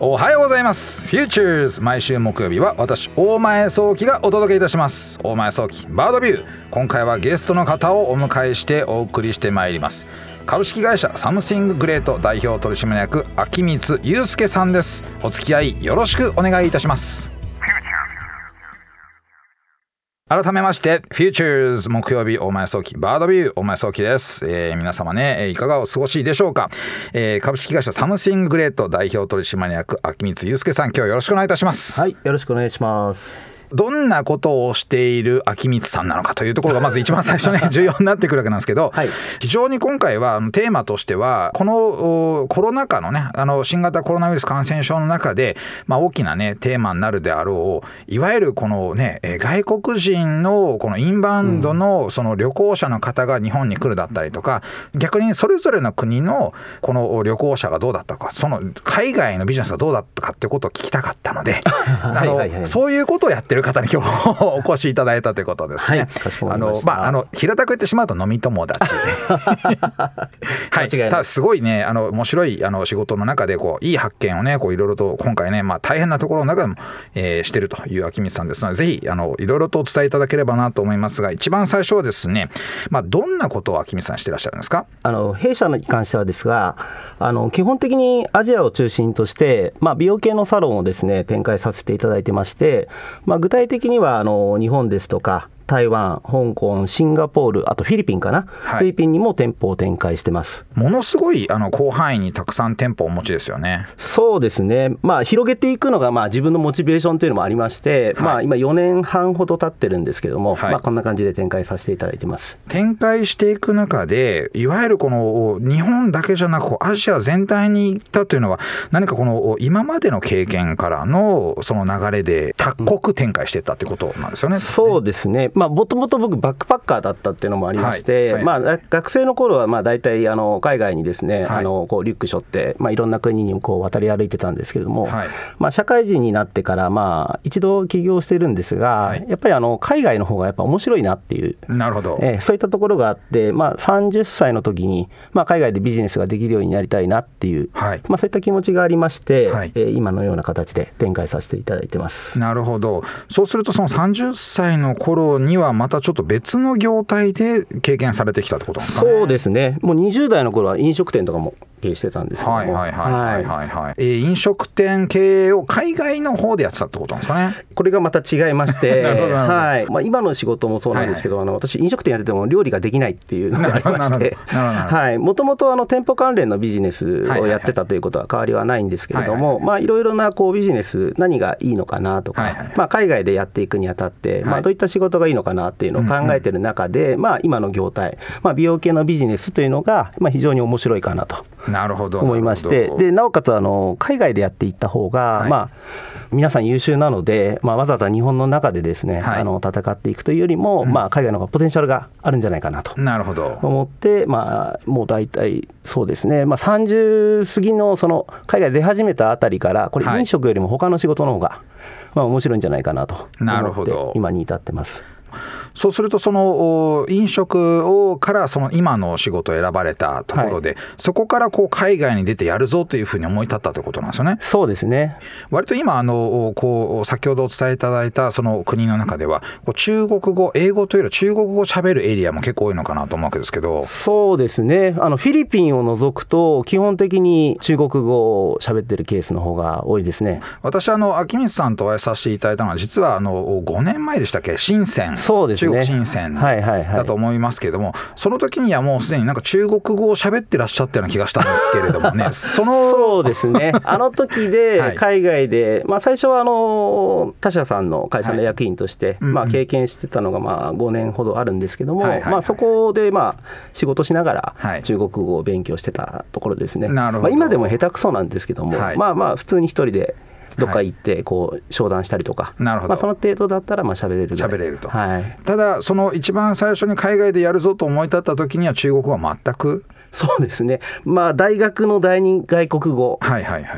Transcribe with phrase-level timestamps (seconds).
[0.00, 1.02] おはようございます。
[1.02, 5.18] フューチャーズ毎週木曜日は私大前早期がお届けいたします。
[5.24, 6.44] 大前早期バードビュー。
[6.70, 10.06] 今回はゲストの方をお迎えしてお送りしてまいります。
[10.46, 15.04] 株式会社サムシンググレート代表取締役秋光祐介さんです。
[15.22, 17.37] お付き合いよろしくお願いいたします。
[20.28, 26.68] 改めまして、フューチャーズ木曜日大前早期バードビュー大前早期です、えー、皆様ね、いかがお過ごしでしょうか、
[27.14, 31.98] えー、株式会社サムシンググレート代表取締役秋光祐介さん、今日よろしくお願いいたします。
[31.98, 33.57] はい、よろしくお願いします。
[33.72, 39.08] どんなことをしている秋光さんなのかというところがまず一番最初ね 重要になってくるわけなんですけど、はい、
[39.40, 54.62] 非常に今回はテーマとしてはこのコロナ禍のねあの新型コロナウイルス感染症の中で、まあ、大きなねテーマになるであろういわゆるこのね外国人のこのインバウンドのその旅行者の方が日本に来るだったりとか
[54.94, 61.60] 逆にそれぞれの国のこの旅行者がどうだったかその海外のビジネスがどうだったかってことを聞きたかったので
[62.64, 65.98] そういうことをやってるる方に今日お越しいただいたということですね。
[65.98, 66.08] はい、
[66.52, 68.94] あのまああの平たく言ってしまうと飲み友達。
[70.70, 70.88] はい。
[70.88, 76.76] ただすごいねあの面白いあの仕事の中でこういい発見をねこういろいろと今回ねまあ大変なところの中でも、
[77.14, 82.48] えー、してるという秋光さんですのでぜひあのいろいろとお伝えいただければなと思いますが一番最初はですね
[82.90, 84.86] まあどんなことを秋光さんしてらっしゃるんですか？
[85.02, 86.76] あの弊社に関してはですが
[87.18, 92.88] あの基本的にアジアを中心としてまあ美容系のサロンをですね展開させていただいてまして
[93.26, 100.64] まあ具体的にはあの日本ですとか台湾、香港、シンガポール、あとフィリピンかな、はい、フィリピンにも店舗を展開してます。
[100.74, 103.86] ものすごいあの広範囲にたくさん店舗をお持ちですよね。
[103.98, 112.58] そうですね、まあ、広げていくのがまあ自分のモチベーションというのもありまして、はい、まあ、今、4年半ほど経ってるんですけども、はい、まあ、こんな感じで展開させていただいてます。
[112.68, 118.58] 展開していく中で、いわゆるこの日本だけじゃなく、アジア全体に行ったというのは、
[118.90, 124.56] 何かこの今までの経験からのその流れで、各国展開していったということなんですよね。
[124.56, 152.38] うん、そうですね、まあ、もともと僕、バックパッカーだったっていうのもありまして、はいはい、まあ、学生の頃はまあ大体あの海外にですね、はい、あのこうリュック背負って、まあ、いろんな国にこう渡り歩いてたんですけれども、はい、まあ、社会人になってから、まあ、一度起業してるんですが、やっぱりあの海外の方がやっぱ面白いなっていう、なるほど、えー、そういったところがあって、まあ、30歳の時に、まあ、海外でビジネスができるようになりたいなっていう、まあ、そういった気持ちがありまして、はい、えー、今のような形で展開させていただいてます。
[152.38, 153.02] なるほど。
[153.30, 159.78] そうするとその30歳の頃ににはまたちょっと別の業態で経験されてきたってことなんですか、ね、そうですね。
[159.82, 167.54] もう20代の頃は飲食店とかも経営してたんですけどはいはいはいはいはい、はい、えー、飲食店経営を海外の方でやってたってことなんですかね？
[167.74, 169.86] これがまた違いまして はい。
[169.90, 174.36] まあ、今の仕事もそうなんですけど、はいはい、あの私飲食店やってても料理ができないっていうのがありまして
[175.18, 191.44] もともと店舗関連のビジネスをやってたということは変わりはないんですけれども、まあいろいろなこうビジネス何がいいのかなとか、はいはい、まあ、海外でやっていくにあたって、まあ、どういった仕事がいいのかなっていうのを考えてる中で、うんうん、まあ、今の業態、まあ、美容系のビジネスというのが、まあ、非常に面白いかなと
[192.20, 195.70] 思いましてでなおかつあの海外でやっていった方が、はい、まあ
[196.30, 203.00] 皆さん優秀なので、まあ、わざわざ日本の中でですね、はい、あの戦っていくというよりも、うん、まあ、海外の方がポテンシャルがあるんじゃないかなと。
[203.00, 203.58] なるほど。
[203.62, 211.62] 思って、まあ、もう大体そうですね、まあ、30過ぎのその海外出始めたあたりからこれ飲食よりも他の仕事の方が、
[212.14, 215.02] まあ、面白いんじゃないかなと思って今に至ってます。
[215.74, 224.38] そうするとその飲食をからその今の仕事を選ばれたところで、はい、そこからこう海外に出てやるぞというふうに思い立ったということなんですよね。
[224.40, 225.16] そうですね。
[225.50, 233.86] 割と今あのこう先ほどお伝えいただいたその国の中ではこう中国語英語というより中国語をしゃべるエリアも結構多いのかなと思うわけですけど。
[233.86, 234.96] そうですね。
[234.98, 240.40] あのフィリピンを除くと基本的に中国語をしゃべってるケースの方が多いですね。
[240.62, 244.56] 私あの秋光さんとお会いさせていただいたのは実はあの5年前でしたっけ？
[244.56, 252.28] 深センそうですね、中国新鮮だと思いますけれども、その時にはもうすでになんか中国語を喋ってらっしゃったような気がしたんですけれどもね。
[252.32, 253.72] そのそうですね。
[253.84, 263.42] あの時で 海外で、まあ、最初はあの他社さんの会社の役員として、まあ、経験してたのがまあ5年ほどあるんですけども、まあ、そこでまあ
[263.72, 270.14] 仕事しながら中国語を勉強してたところですね、まあ、今でも下手くそなんですけども、まあまあ普通に一人で
[270.58, 272.88] どっか行ってこう商談したりとか、なるほど。
[272.90, 283.20] まあ、その程度だったらまあ喋れる喋れると、はい、ただその一番最初に海外でやるぞと思い立った時には中国語は全くそうですね、まあ、大学の第二外国語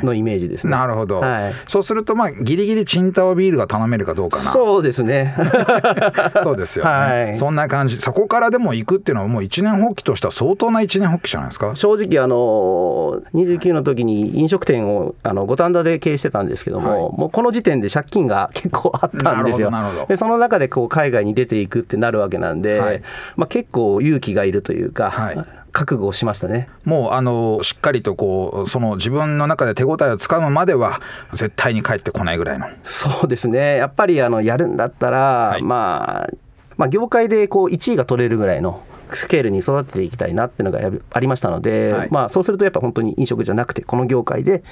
[0.02, 0.70] のイメージですね。
[0.70, 4.50] なるほど、はい、そうすると、まあ、ギリギリチンタオビールが頼めるかどうかな。
[4.50, 5.34] そうですね。
[6.42, 11.74] そうですよね、はい、そんな感じ、そこからでも行くっていうのは、もう一年発起としては相当な一年発起じゃないですか？
[11.74, 19.70] 正直、あの29の時に飲食店をあの五反田で経営してたんですけども、はい、もうこの時点で借金が結構あったんですよ。
[20.08, 23.02] でその中でこう海外に出ていくってなるわけなんで、はい、
[23.36, 25.10] まあ、結構勇気がいるというか。
[25.10, 25.38] はい
[25.72, 26.68] 覚悟をしましたね。
[26.84, 31.00] もうあのしっかりとこうその自分の中で手応えをつかむまでは
[31.32, 32.68] 絶対に帰ってこないぐらいの。
[32.82, 33.76] そうですね。
[33.76, 36.30] やっぱりあのやるんだったら、はい、まあ、
[36.76, 38.82] まあ業界でこう1位が取れるぐらいの
[39.12, 44.62] スケールに育てていきたいなっていうのがありましたので、はい、まあ、そうするとやっぱ本当に飲食じゃなくてこの業界で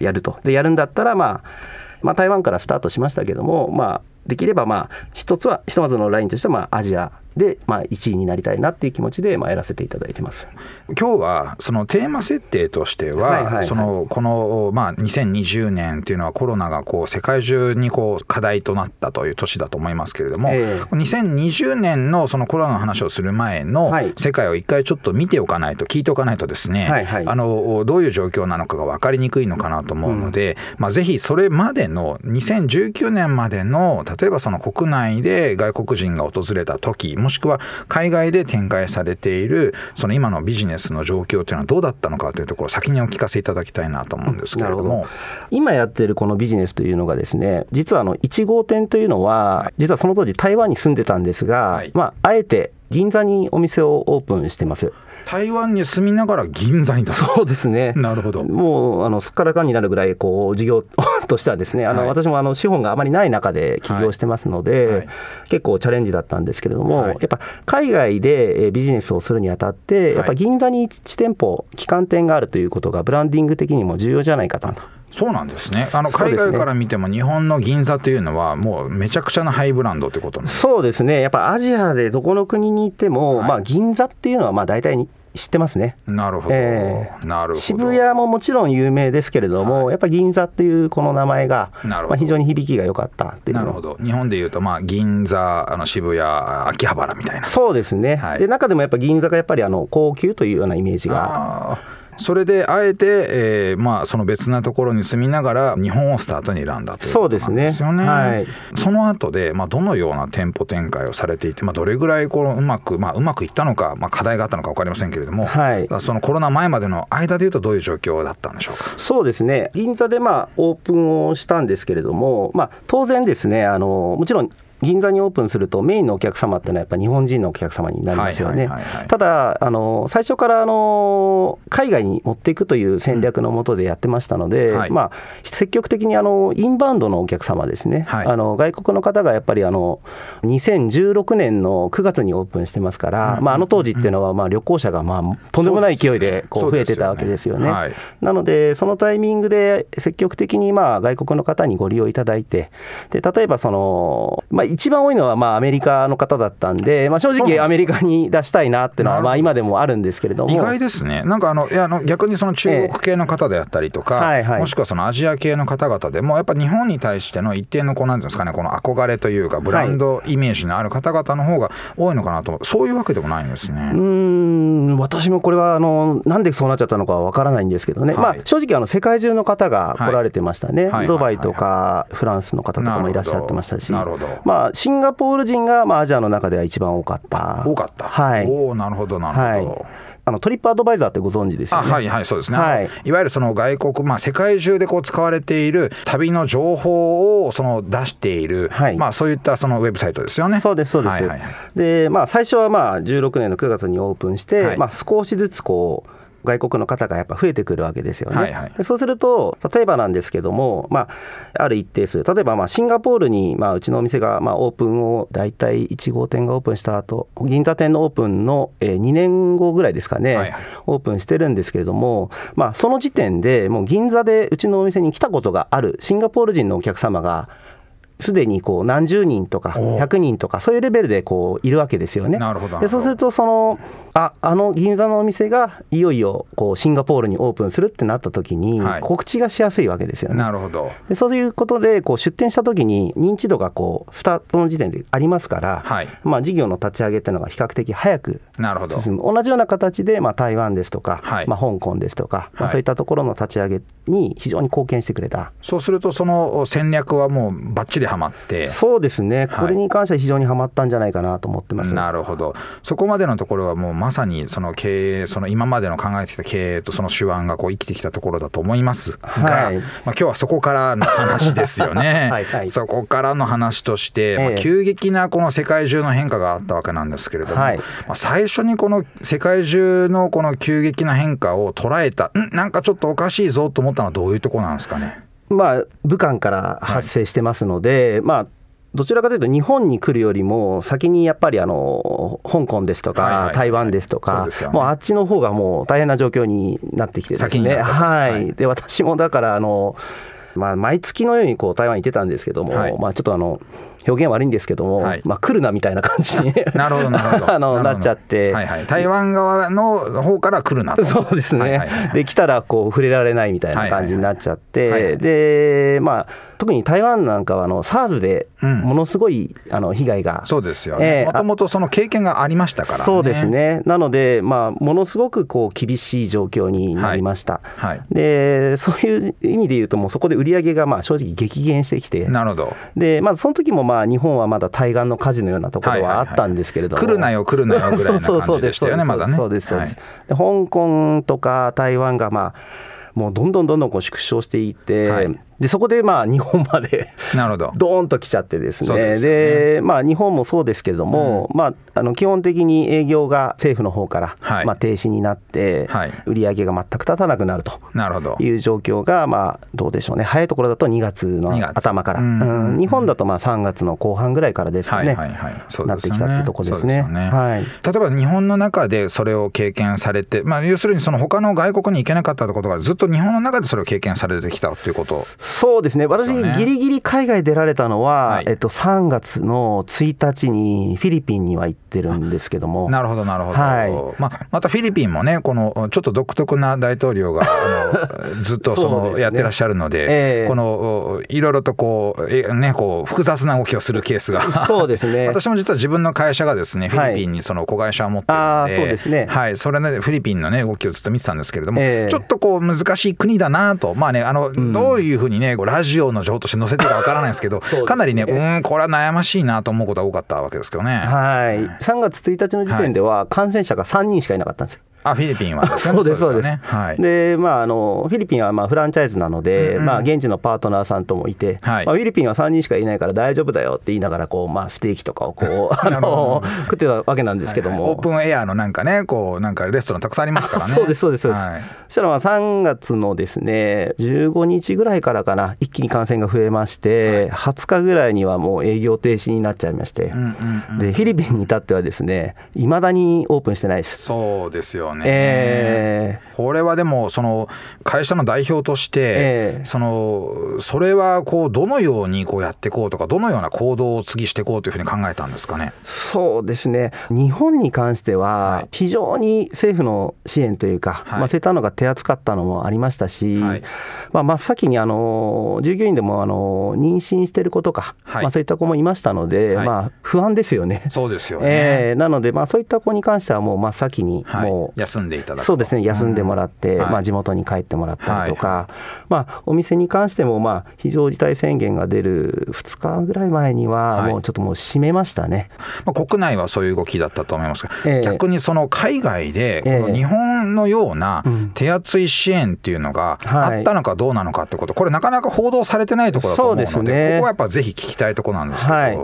[0.00, 0.38] やると。
[0.44, 10.48] でやるんだったらまあまあ、台湾からスタートしましたけども、まあ、できればまあ一つはひとまずのラインとしてはまあアジアで、まあ、1位になりたいなっていう気持ちで、まあ、やらせていただいてます。
[10.98, 45.06] 今日はそのテーマ設定としては、そのこの、まあ、2020年っていうのはコロナがこう世界中にこう課題となったという年だと思いますけれども、えー、2020年のそのコロナの話をする前の世界を一回ちょっと見ておかないと聞いておかないとですね、はいはい、あのどういう状況なのかが分かりにくいのかなと思うので、うん、まあ、ぜひそれまでの2019年までの例えばその国内で外国人が訪れた時もしくは海外で展開されているその今のビジネスの状況というのはどうだったのかというところを先にお聞かせいただきたいなと思うんですけれども。
[45.50, 54.92] 今やってるこのビジネスというのがですね実はあの1号店というのは、実はその当時台湾に住んでたんですが、はい、まあ、あえて銀座にお店をオープンしてます。
[55.26, 57.92] 台湾に住みながら銀座にだそうですね。
[57.96, 58.44] なるほど。
[58.44, 60.84] もうあのすっからかんになるぐらいこう事業
[61.26, 65.08] としてはですね、あの、はい、私もあの資本があまりない中で起業してますので、はいはい、
[65.48, 74.72] 結構チャレンジだったんですけれども、やっぱ海外でビジネスをするにあたって、やっぱ銀座に1店舗旗艦店があるということがブランディング的にも重要じゃないかと。
[75.10, 84.96] そうなんですねあの海外から見ても日本の銀座というのはもうめちゃくちゃなハイブランドってことそうですねやっぱアジアでどこの国に行っても、はい、まあ、銀座っていうのはまあ大体
[85.34, 85.96] 知ってますね。
[86.06, 86.54] なるほど。
[86.54, 87.60] えー、なるほど。
[87.60, 93.56] 渋谷ももちろん有名ですけれども、はい、やっぱり銀座っていうこの名前が、まあ、非常に響きが良かったっていう。
[93.56, 93.96] なるほど。
[94.02, 96.20] 日本でいうと、まあ、銀座、あの渋谷、
[96.68, 97.46] 秋葉原みたいな。
[97.46, 98.16] そうですね。
[98.16, 101.78] はい、で、中でもやっぱ銀座がやっぱりあの高級というようなイメージが。
[102.18, 107.72] それであえて、えーまあ、その別なところに住みながら日本をスタートに選んだということですよね。
[107.72, 108.04] そね。
[108.04, 118.94] はい、その後で、まあ、どのような店舗展開をされていて、まあ、どれぐらいこのうまく、まあ、うまくいったのか、まあ、課題があったのか分かりませんけれども、はい、そのコロナ前までの間でいうとどういう状況だったんでしょうか？
[118.96, 119.70] そうですね。
[119.74, 124.50] 銀座でまあオープンをしたんですけれども、まあ、当然ですねあのもちろん
[124.82, 128.68] 銀座にオープンするとメインのお客様ってのはやっぱ日本人のお客様になりますよね。
[129.08, 134.78] ただあの最初からあの海外に持っていくという戦略のもとでやってましたので、うん。
[134.78, 135.10] はい、まあ、
[135.44, 140.00] 積極的にあのインバウンドのお客様ですね、はい、あの外国の方がやっぱりあの
[140.42, 145.22] 2016年の9月にオープンしてますから、うん、まあ、あの当時っていうのはまあ旅行者がまあ
[145.52, 147.70] とんでもない勢いでこう増えてたわけですよね。
[147.70, 152.70] はい、なのでそのタイミングで積極的にまあ外国の方にご利用いただいて
[153.10, 160.52] で例えばその、まあ、一番多いのはまあアメリカの方だったんで、まあ、正直アメリカに出したいなっていうのはまあ今でもあるんですけれども。
[160.52, 161.22] 意外ですね。
[161.24, 173.92] なんかあのいやあの逆にその中国系の方であったりとか、えはいはい、もしくはそのアジア系の方々でもやっぱ日本に対しての一定のこうなんですかねこの憧れというかブランドイメージのある方々の方が多いのかなとそういうわけでもないんですね。
[173.94, 184.04] うん私もこれはあのなんでそうなっちゃったのかはわからないんですけどね、はい、まあ、正直あの世界中の方が来られてましたね、はい、ドバイとかフランスの方とかもいらっしゃってましたし、まあ、
[184.72, 187.64] シンガポール人がまあアジアの中では一番多かった。
[187.66, 188.08] 多かった。
[188.08, 188.46] はい。
[188.46, 189.70] おなるほどなるほど。
[189.70, 191.90] はいあのトリップアドバイザーってご存知ですよね。
[191.90, 192.58] はいはいそうですね。
[192.58, 200.60] はい、いわゆるその外国まあ世界中でこう使われている旅の情報をその出している、はい、まあそういったそのウェブサイトですよね。
[200.60, 201.12] そうですそうです。
[201.12, 206.17] はいはいはい、でまあ最初はまあ16年の9月にオープンして、はい、まあ少しずつこう
[206.48, 208.36] 外国の方がやっぱ増えてくるわけですよね。
[208.36, 211.08] はいはい、でそうすると例えばなんですけども、まあ、
[211.62, 227.48] ある一定数例えばまあシンガポールにまあうちのお店がまあオープンを大体1号店がオープンした後銀座店のオープンの2年後ぐらいですかね、はいはい、オープンしてるんですけれども、まあ、その時点でもう銀座でうちのお店に来たことがあるシンガポール人のお客様が
[228.20, 232.38] すでにこう何十人とか100人とかそういうレベルでこういるわけですよね。
[232.38, 233.78] なるほどでそうするとその
[234.14, 240.36] ああの銀座のお店がいよいよこうシンガポールにオープンするってなった時に告知がしやすいわけですよね。
[240.36, 240.90] なるほど。
[241.08, 248.40] でそういうことでこう出店した時に認知度がこうスタートの時点でありますから、はい、まあ、事業の立ち上げっていうのが比較的早く
[249.02, 249.22] 進む。
[249.22, 255.52] 同じような形で、まあ、台湾ですとか、はい、まあ、香港ですとか、まあ、そういったところの立ち上げに非常に貢献してくれた。
[255.62, 258.68] そうするとその戦略はもうばっちりはまって。
[258.68, 272.28] そうですね、これに関しては非常にはまったんじゃないかなと思ってます、なるほど、そこまでのところはもうまさにその経営、その今までの考えてきた経営とその手腕がこう生きてきたところだと思いますが、はい、まあ今日はそこからの話ですよね。
[272.30, 272.44] はい。
[272.48, 282.56] はい、そこからの話として、まあ、急激なこの世界中の変化があったわけなんですけれども、はい、まあ、最初にこの世界中のこの急激な変化を捉えた、ん？
[282.56, 285.20] なんかちょっとおかしいぞと思ったのはどういうところなんですかね？
[285.48, 288.46] まあ、武漢から発生してますので、はい、まあ、
[288.94, 297.76] どちらかというと日本に来るよりも先にやっぱりあの香港ですとか台湾ですとか、もうあっちの方がもう大変な状況になってきてですね。
[297.76, 299.96] はい、で私もだからあの
[300.56, 303.60] まあ、毎月のようにこう台湾に行ってたんですけども、はい、まあ、ちょっとあの
[304.08, 307.52] 表現悪いんですけども、はい、まあ、来るなみたいな感じになるほどなるほど。
[307.54, 316.26] あのなっちゃって、はいはい、台湾側の方から来るなそうですね、はいはいはい、で来たらこう触れられないみたいな感じになっちゃって、はいはいはい、でまあ
[316.58, 323.82] 特に台湾なんかはあの SARS でものすごい、あの被害が、そうですよね、もともとその経験がありましたから、ね、そうですね。
[323.86, 332.26] なので、まあ、ものすごくこう厳しい状況になりました、はい、でそういう意味でいうともうそこで売り上げがまあ正直激減してきて。
[332.26, 332.76] なるほど。
[332.96, 339.96] で、まずその時もまあ日本はまだ対岸の火事のようなところはあったんですけれども、はいはいはい、来るなよ来るなよぐらいな感じでしたよねまだねそうですそうです、
[340.28, 342.54] で香港とか台湾がまあ
[343.14, 347.72] もうどんどんどんどんこう縮小していって、はい、でそこでまあ 日本までなるほど。
[347.76, 357.72] ドーンと来ちゃってですね、で、ね、まあ、日本もそうですけれども、うん、まあ、あの基本的に営業が政府の方から、はい、まあ、停止になって、はい、売り上げが全く立たなくなると。
[358.38, 367.02] いう状況が、まあ、どうでしょうね、早いところだと2月の頭から、うん、日本だとまあ3月の後半ぐらいからですかね、はいはいはい、なってきたってとこですね。
[367.02, 367.30] ね。
[367.30, 382.88] はい、例えば日本の中でそれを経験されて、まあ、要するにその他の外国に行けなかったことがずっと日本の中でそれを経験されてきたということそうですね、私、ぎりぎり海外出られたのは、はい、えっと、3月の1日にフィリピンには行ってるんですけども。
[382.90, 384.20] なるほど、なるほど、はい。
[384.20, 394.42] ままたフィリピンもね、このちょっと独特な大統領があの ずっとそのやってらっしゃるので、でね、このいろいろとこう、えね、こう複雑な動きをするケースが。
[394.66, 395.26] そうですね。
[395.28, 399.26] 私も実は自分の会社がですね、フィリピンにその子会社を持ってるので、そうですね。
[399.28, 410.98] はい、それでフィリピンの、ね、動きをずっと見てたんですけれども、えー、ちょっとこう難しい国だなと、まあね、あの、うん、どういうふうにね、ラジオの情報として載せてるかわからないんですけど、 ね、かなりね、うん、これは悩ましいなと思うことが多かったわけですけどね。
[410.98, 414.82] はい、3月1日の時点では、感染者が3人しかいなかったんですよ。
[415.10, 416.58] あフィリピンは、 ね、そうです、そうです。
[416.62, 430.74] はい、で、まああの、フィリピンはまあフランチャイズなので、うんうん、まあ、現地のパートナーさんともいて、はい、まあ、フィリピンは3人しかいないから大丈夫だよって言いながらこう、まあ、ステーキとかをこう あの食ってたわけなんですけども、はいはい、オープンエアのなんかね、こうなんかレストランたくさんありますからね。
[430.78, 431.48] そうです、そうです、そうです。
[431.48, 444.02] はい、そしたらまあ3月のですね、15日ぐらいからかな、一気に感染が増えまして、はい、20日ぐらいにはもう営業停止になっちゃいまして、うんうんうん、でフィリピンに至ってはですね、いまだにオープンしてないです。
[444.02, 444.97] そうですよね。
[445.06, 446.20] えーえ。
[446.32, 447.48] ー、これはでもその
[447.84, 455.72] 会社の代表として、えー、そのそれはこうどのようにこうやっていこうとかどのような行動を次していこうというふうに考えたんですかね？
[455.84, 456.92] そうですね。
[457.10, 463.62] 日本に関しては非常に政府の支援というか、はい、まあ、そういったのが手厚かったのもありましたし、はい、
[464.12, 470.84] まあ、真っ先にあの従業員でもあの妊娠してる子とか、はい、まあ、そういった子もいましたので、まあ、不安ですよね。
[470.88, 475.84] そうですよね、 えー、なので、まあ、そういった子に関してはもう真っ先にもう、休んでいただくそうですね。
[475.84, 478.72] 休んでもらって、うん、まあ、地元に帰ってもらったりとか、はい、
[479.08, 485.50] まあ、お店に関しても、まあ、非常事態宣言が出る2日ぐらい前には、もうちょっともう閉めましたね、
[485.84, 489.62] まあ、国内はそういう動きだったと思いますが、えー、逆にその海外で、
[489.94, 491.22] 日本のような
[491.54, 498.74] 手厚い支援っていうのがあったのかどうなのかってこと、これ、なかなか報道されてないところだと思うので、でね、ここはやっぱぜひ聞きたいところなんですけど。
[498.74, 498.98] はい。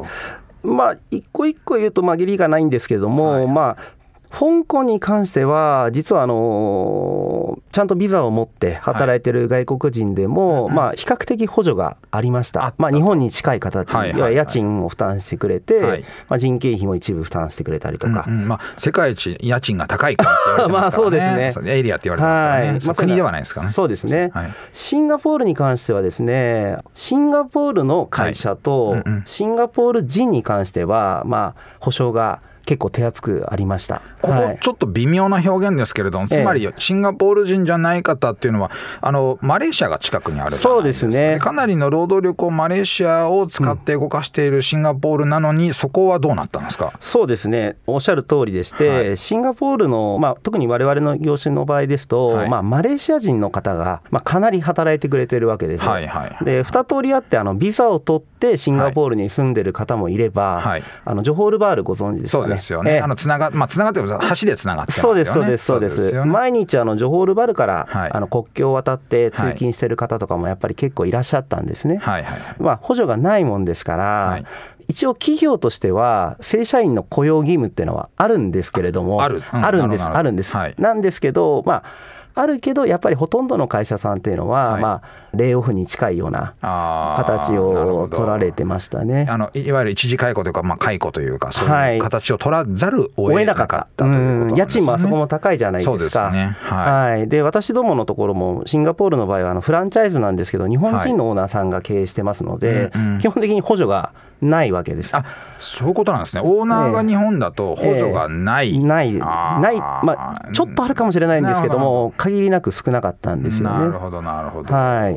[0.64, 4.03] まあ、一個一個言うと紛りがないんですけども、はい、まあ
[4.34, 21.12] 香港に関しては実はあのちゃんとビザを持って働いてる外国人でも、はい、まあ、比較的補助がありました、まあ、日本に近い形、はいはいはい、家賃を負担してくれて、はい、まあ、人件費も一部負担してくれたりとか、うんうん、まあ、世界一家賃が高い国って言われてますからね。
[21.14, 21.72] まあそうですね。
[21.72, 22.86] エリアって言われてますからね、はい。
[22.86, 23.70] まあ、国ではないですかね。
[23.70, 24.32] そうですね、
[24.72, 34.02] シンガポールに関してはですねシンガポールの会社とシンガポール人に関しては、まあ、保証が結構手厚くありました。
[34.22, 41.38] ここちょっと微妙な表現ですけれども、はい、つまりシンガポール人じゃない方っていうのはあのマレーシアが近くにあるそうですね。
[41.40, 46.92] かなりの労働力をマレーシアを使って動かしているシンガポールなのに、うん、そこはどうなったんですか？
[47.00, 47.76] そうですね。
[47.86, 62.44] おっしゃる通りでして、はい、シンガポールの、まあ、特に我々の業種の場合ですと、はい、まあ、マレーシア人の方が、まあ、かなり働いてくれてるわけです、はいはい、で二通りあってあのビザを取ってシンガポールに住んでる方もいれば、はい、あのジョホールバールご存知ですかね。
[62.44, 65.24] そうですよね、あのつながまあつながって橋でつながってますよね。
[65.24, 74.44] そうですそうですそうです、ね、毎日あのジョホールバルから、はい、あの国境を渡って通勤してる方とかもやっぱり結構いらっしゃったんですね、はいはいまあ、補助がないもんですから、はい、
[74.88, 81.84] 一応企業としては正社員の雇用義務っていうのはあるんですけれどもある,、あるんですあるんです、はい、なんですけどまあ
[82.36, 89.26] あるけどやっぱりほとんどの会社さんっていうのは、はい、まあレイオフに近いような形を取られてましたね。
[89.28, 96.30] あのいわゆる一時解雇というか、まあ、解雇というかそういう形を取らざるを得なかったということ、ね、家賃もあそこも高いじゃないですか。
[96.30, 96.56] ね。
[96.60, 102.90] はい、はい、で私どものところもシンガポールの場合はあのフランチャイズなんですけど日本人のオーナーさんが経営してますので、はい。
[102.94, 104.12] うんうん、基本的に補助が
[104.44, 105.16] ないわけです。
[105.16, 105.24] あ
[105.58, 106.42] そういうことなんですね。
[106.44, 108.70] オーナーが日本だと補助がない。
[108.70, 108.78] えーえ。
[108.80, 113.78] ー、ない、ない、まあ、ちょっとあるかもしれないんですけども、限りなく少なかったんですよね。
[113.78, 114.74] なるほど、なるほど。
[114.74, 115.14] はい。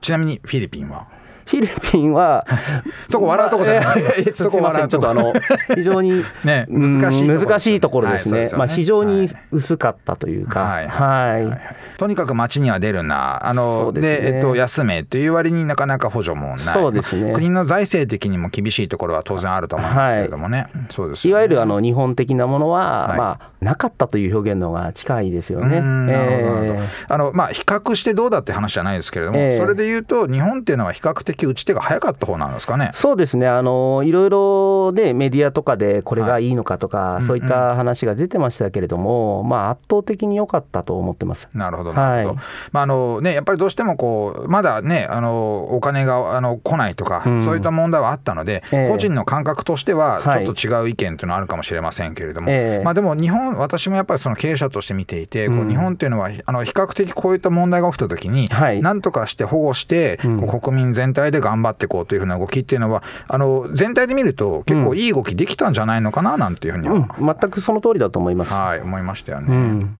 [0.00, 1.08] ちなみにフィリピンは？
[1.46, 2.46] フィリピンは
[3.08, 5.32] そこ笑うとこじゃないですそこ笑うちょっとあの
[5.74, 8.48] 非常にね難しい難しいところですね。
[8.56, 13.46] まあ非常に薄かったというか、はいとにかく街には出るな。
[13.46, 16.58] あのでえっと休めという割になかなか補助もない。
[16.58, 17.32] そうですね。
[17.32, 20.66] 国の財政的にも厳しいところは当然あると思うんですけれどもね。
[20.90, 21.28] そうです。
[21.28, 25.80] いわゆるあの日本的なものはまあなかったという表現のが近いですよね。
[25.80, 26.76] なるほど
[27.08, 32.90] あのまあ比較してどうだって話じゃないですけれども、それで言うと日本っていうのは比較的打ち手が早かった方なんですかね。
[32.94, 33.46] そうですね。
[33.46, 41.48] あのいろいろでメディアとかでこれがいいのかとか、はい、そういった話が出てましたけれども、うんうん、まあ圧倒的に良かったと思ってます。
[41.52, 42.36] なるほどなるほど。
[42.36, 68.52] はい、まああのねやっぱりどうしてもこうまだねあのお金があの来ないとか、うん、そういった問題はあったので、えー、個人の感覚としてはちょっと違う意見というのはあるかもしれませんけれども、はい、まあでも日本私もやっぱりその経営者として見ていて、こう日本っていうのはあの比較的こういった問題が起きた時に、はい、何とかして保護して、うん、国民全体で頑張っていこうというふうな動きっていうのはあの全体で見ると結構いい動きできたんじゃないのかななんていうふうには、うん、全くその通りだと思います。
[68.52, 69.46] はい思いましたよね。
[69.48, 69.98] うん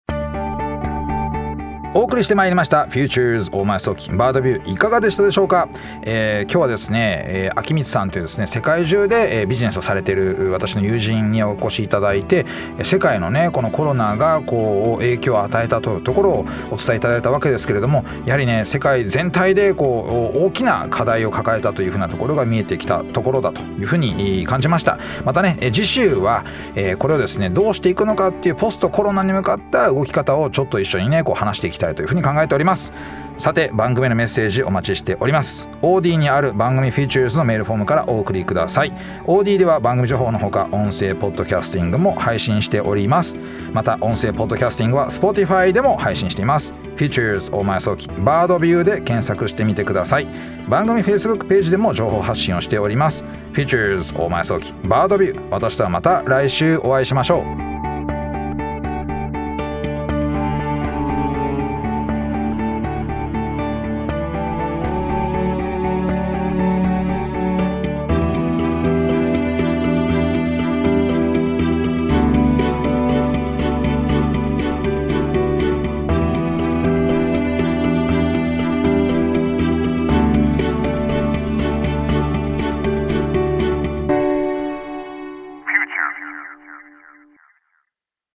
[1.96, 5.68] お送りしてまいりました「Futures 大前早期バードビュー」いかがでしたでしょうか、
[6.02, 12.46] えー、今日はですね、えー、秋光さんというですね世界中で、えー、ビジネスをされている私の友人にお越しいただいて
[12.82, 24.98] 世界のねこのコロナがこう影響を与えたというところをお伝えいただいたわけですけれどもやはりね世界全体でこう大きな課題を抱えたというふうなところが見えてきたところだというふうに感じました。
[25.24, 32.92] またね次週は、えー、これをですねどうしていくのかっていうポストコロナに向かった動き方をちょっと一緒にねこう話していきたいたいというふうに考えております。
[33.36, 35.68] さて番組のメッセージお待ちしております。
[35.82, 38.92] OD にある番組フィーチャーズのメールフォームからお送りください。
[39.26, 43.36] OD では番組情報のほか音声ポッドキャスティングも配信しております。
[43.72, 46.72] また音声ポッドキャスティングは Spotify でも配信しています。
[46.72, 50.28] フィーチャーズ大前早期バードビューで検索してみてください。
[50.68, 53.24] 番組 Facebook ページでも情報発信をしております。
[53.52, 55.48] フィーチャーズ大前早期バードビュー。
[55.50, 57.63] 私とはまた来週お会いしましょう。